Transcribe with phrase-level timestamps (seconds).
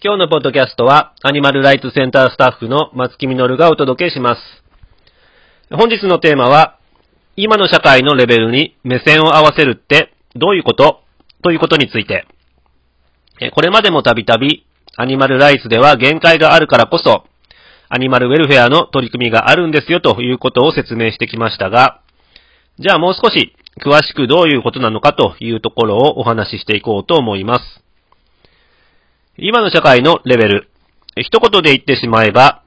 [0.00, 4.40] 今日のポッドキャストは、アニマルライツセンタースタッフの松木みのるがお届けします。
[5.72, 6.78] 本日のテーマは、
[7.34, 11.00] 今の社会のレベルに目線を合わせるってどういうこと？
[11.42, 12.28] ということについて。
[13.52, 17.24] これまでもたびたび、アニマルライツでは限界があるからこそ、
[17.88, 22.02] アニマルウェルフェアの取り組みがあるんですよということを説明してきましたが、
[22.78, 23.52] じゃあもう少し
[23.84, 27.64] 詳しくどういうことなのかというところをお話ししていこうと思います。
[29.40, 30.68] 今の社会のレベル。
[31.16, 32.64] 一言で言ってしまえば、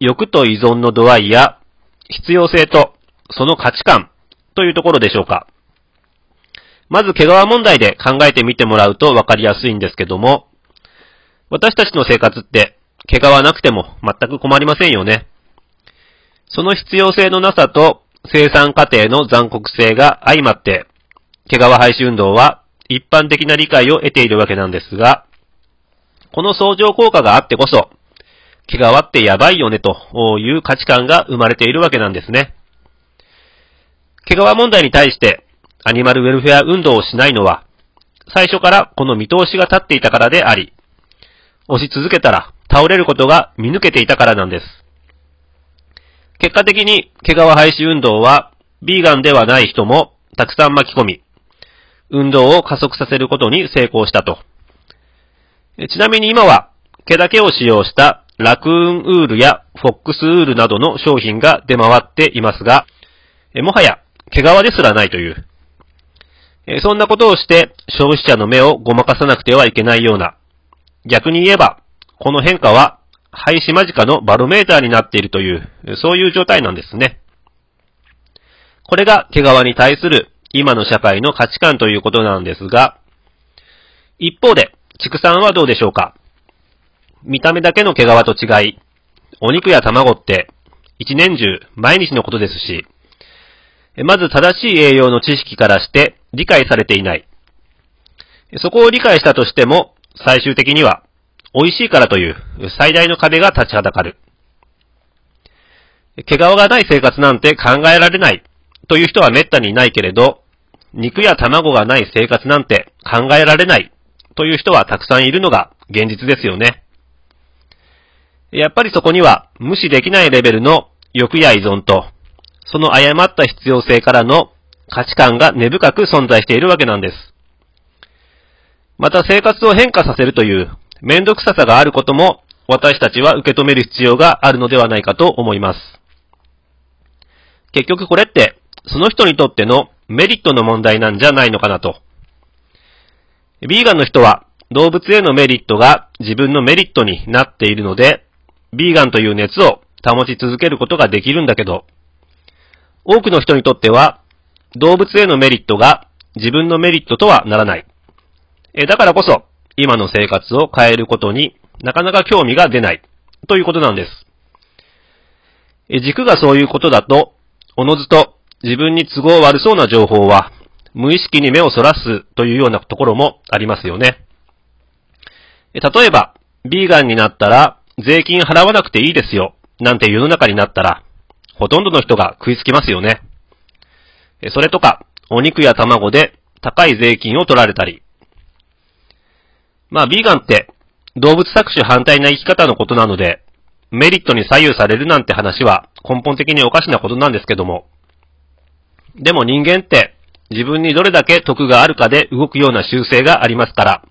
[0.00, 1.58] 欲と依存の度合いや、
[2.08, 2.94] 必要性と、
[3.32, 4.08] その価値観
[4.54, 5.46] というところでしょうか。
[6.88, 10.48] まず、毛皮問題で考えてみてもらうとわかりやすいんですけども、
[11.50, 15.26] 私たちの生活って、毛皮なくても全く困りませんよね。
[16.48, 20.86] その必要性のなさと生産過程の残酷性が相まって、
[21.50, 25.25] 毛皮廃止運動は一般的な理解を得ているわけなんですが、
[26.36, 27.88] この相乗効果があってこそ、
[28.66, 32.54] 毛皮ってやばいよねという価値観が生まれているわけなんですね。
[34.26, 35.46] 毛皮問題に対して
[35.82, 37.64] アニマルウェルフェア運動をしないのは、
[38.34, 40.74] 最初からこの見通しが立っていたからであり、
[41.68, 44.66] 押し続けたら倒れることが見抜けていたからなんです。
[46.38, 51.22] 結果的に毛皮廃止運動は、ビーガンではない人もたくさん巻き込み、
[52.10, 54.36] 運動を加速させることに成功したと
[55.76, 56.70] ちなみに今は、
[57.04, 62.86] 毛だけを使用したラクーンウールやフォックスウールなどの商品が出回っていますが、
[63.62, 64.00] もはや
[64.30, 65.46] 毛皮ですらないという。
[66.82, 70.36] そんなことをして消費者の目をごまかさなくてはいけないような。
[71.04, 71.80] 逆に言えば、
[72.18, 72.98] この変化は
[73.30, 75.68] 廃止間近のバロメーターになっているという、
[76.02, 77.20] そういう状態なんですね。
[78.82, 82.98] これが毛皮に対する今の社会の価値観ということなんですが、
[84.18, 86.14] 一方で、畜産はどうでしょうか？
[87.22, 88.78] 見た目だけの毛皮と違い、
[89.40, 90.48] お肉や卵って
[90.98, 92.86] 一年中毎日のことですし、
[94.04, 97.26] まず正しい栄養の知識からして理解されていない。
[98.58, 101.02] そこを理解したとしても、最終的には
[101.52, 102.36] 美味しいからという
[102.78, 104.16] 最大の壁が立ちはだかる。
[106.26, 108.42] 毛皮がない生活なんて考えられない
[108.88, 110.42] という人は滅多にいないけれど、
[110.94, 113.92] 肉や卵がない生活なんて考えられない
[114.36, 116.84] という人はたくさんいるのが現実ですよね。
[118.52, 122.04] やっぱりそこには無視できないレベルの欲や依存と、
[122.66, 124.52] その誤った必要性からの
[124.88, 127.34] 価値観が根深く存在しているわけなんです。
[128.98, 130.70] また生活を変化させるという
[131.02, 135.80] 面倒くささがあることも私たちは受け止める必要があるのではないかと思います。
[137.72, 141.96] 結局これってその人にとってのメリットの問題なんじゃないのかなと
[143.62, 148.26] ビーガンの人は動物へのメリットが自分のメリットになっているので、
[148.74, 151.86] ビーガンという熱を保ち続けることができるんだけど、
[153.04, 154.20] 多くの人にとっては
[154.74, 157.86] 動物へのメリットが自分のメリットとはならない。
[158.74, 159.44] だからこそ、
[159.76, 163.00] 今の生活を変えることになかなか興味が出ない
[163.48, 164.26] ということなんです。
[165.88, 167.32] 軸がそういうことだと、
[167.76, 170.50] おのずと自分に都合悪そうな情報は
[170.96, 174.24] 無意識に目をそらすというようなところもありますよね。
[175.74, 176.34] 例えば、
[176.64, 181.02] ビーガンになったら税金払わなくていいですよ、なんて世の中になったら、
[181.54, 183.20] ほとんどの人が食いつきますよね。
[184.54, 188.02] それとか、お肉や卵で高い税金を取られたり。
[189.90, 190.70] まあ、ビーガンって
[191.14, 193.42] 動物搾取反対な生き方のことなので、
[193.90, 197.86] メリットに左右されるなんて話は根本的におかしなことなんですけども。
[199.14, 200.15] でも人間って
[200.50, 204.02] 自分にどれだけ得があるかで動くような習性がありますから、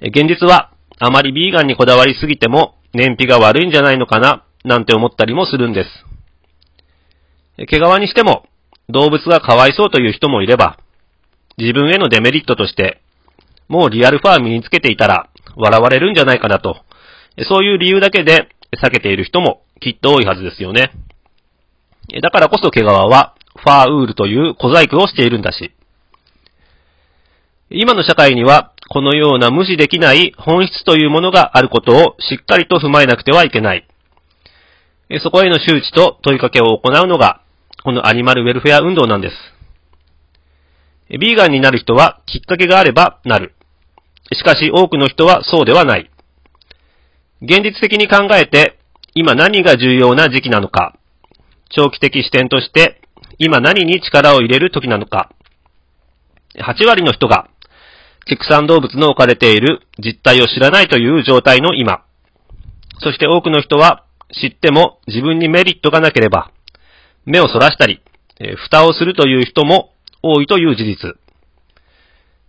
[0.00, 5.88] 現実はあまりビーガンにこだわりすぎても燃費が悪いんじゃないのかな、なんて思ったりもするんです。
[7.56, 8.46] 毛皮にしても
[8.88, 10.78] 動物がかわいそうという人もいれば、
[11.58, 13.00] 自分へのデメリットとして、
[13.68, 16.78] もうリアルファー身につけていたら笑われるんじゃないかなと、
[17.48, 18.48] そういう理由だけで
[18.82, 20.92] 避けている人もきっと多いはずですよね。
[22.22, 25.72] だからこそ毛皮はファーウールという小細工をしているんだし。
[27.70, 33.88] 今の社会には、このような無視できない本質というものがあることをしっかりと踏まえなくてはいけない。
[35.22, 37.40] そこへの周知と問いかけを行うのが、
[37.84, 39.34] このアニマルウェルフェア運動なんです。
[41.18, 43.54] ビーガンになる人はきっかけがあればなる。
[44.32, 46.10] しかし多くの人はそうではない。
[47.42, 48.78] 現実的に考えて、
[49.14, 50.96] 今何が重要な時期なのか、
[51.70, 53.01] 長期的視点として
[53.38, 55.30] 今何に力を入れる時なのか。
[56.56, 57.48] 8割の人が
[58.26, 62.04] 畜産動物の置かれている実態を知らないという状態の今。
[63.00, 66.50] そして多くの人は知っても自分にメリットがなければ、
[67.24, 68.02] 目をそらしたり、
[68.40, 69.92] え蓋をするという人も
[70.22, 71.14] 多いという事実。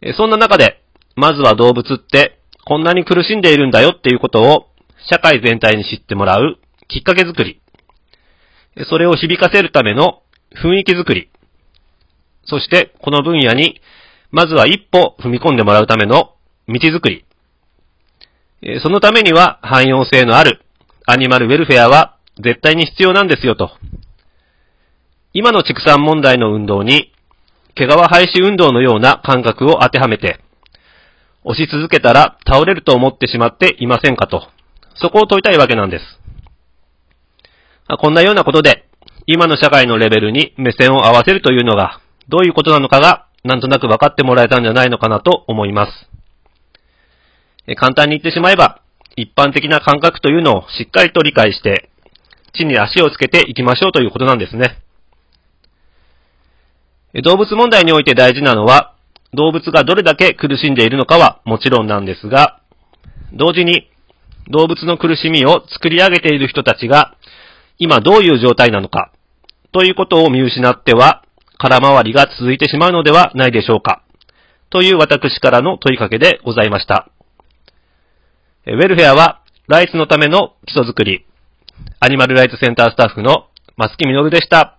[0.02, 0.82] えそんな中で、
[1.16, 4.68] まずは動物ってこんなに苦しんでいるんだよっていうことを
[5.10, 6.58] 社会全体に知ってもらう
[6.88, 7.62] きっかけづくり。
[8.90, 10.23] それを響かせるための
[10.62, 11.30] 雰囲気づくり。
[12.46, 13.82] そしてこの分野に
[14.32, 16.36] まずは一歩踏み込んでもらうための
[16.68, 17.26] 道づくり。
[18.82, 20.62] そのためには汎用性のある
[21.06, 23.72] アニマルウェルフェアは絶対に必要なんですよと。
[25.34, 27.12] 今の畜産問題の運動に、
[27.76, 30.40] 毛皮廃止運動のような感覚を当てはめて、
[31.44, 34.48] 押し続けたら倒れると思ってしまっていませんかと。
[34.96, 36.06] そこを問いたいわけなんです。
[38.00, 38.83] こんなようなことで、
[39.26, 45.92] 今の社会のレベルに目線を合わせるというのが、どういうことなのかが、なんとなく分かってもらえたんじゃないのかなと思います。
[47.76, 48.82] 簡単に言ってしまえば、
[49.16, 51.90] 一般的な感覚というのをしっかりと理解して、
[52.54, 54.80] 地に足をつけていきましょうということなんですね。
[57.24, 58.94] 動物問題において大事なのは、
[59.34, 62.60] 動物がどれだけ苦しんでいるのかはもちろんなんですが、
[63.34, 63.90] 同時に
[64.50, 67.16] 動物の苦しみを作り上げている人たちが、
[67.78, 69.12] 今どういう状態なのか、
[69.72, 71.24] ということを見失っては、
[71.58, 74.04] 空回りが続いてしまうのではないでしょうか。
[74.70, 77.10] という私からの問いかけでございました。
[78.66, 81.26] ウェルフェアは、ライツのための基礎づくり、
[82.00, 83.48] アニマルライツセンタースタッフの
[83.78, 84.78] 松木みのるでした。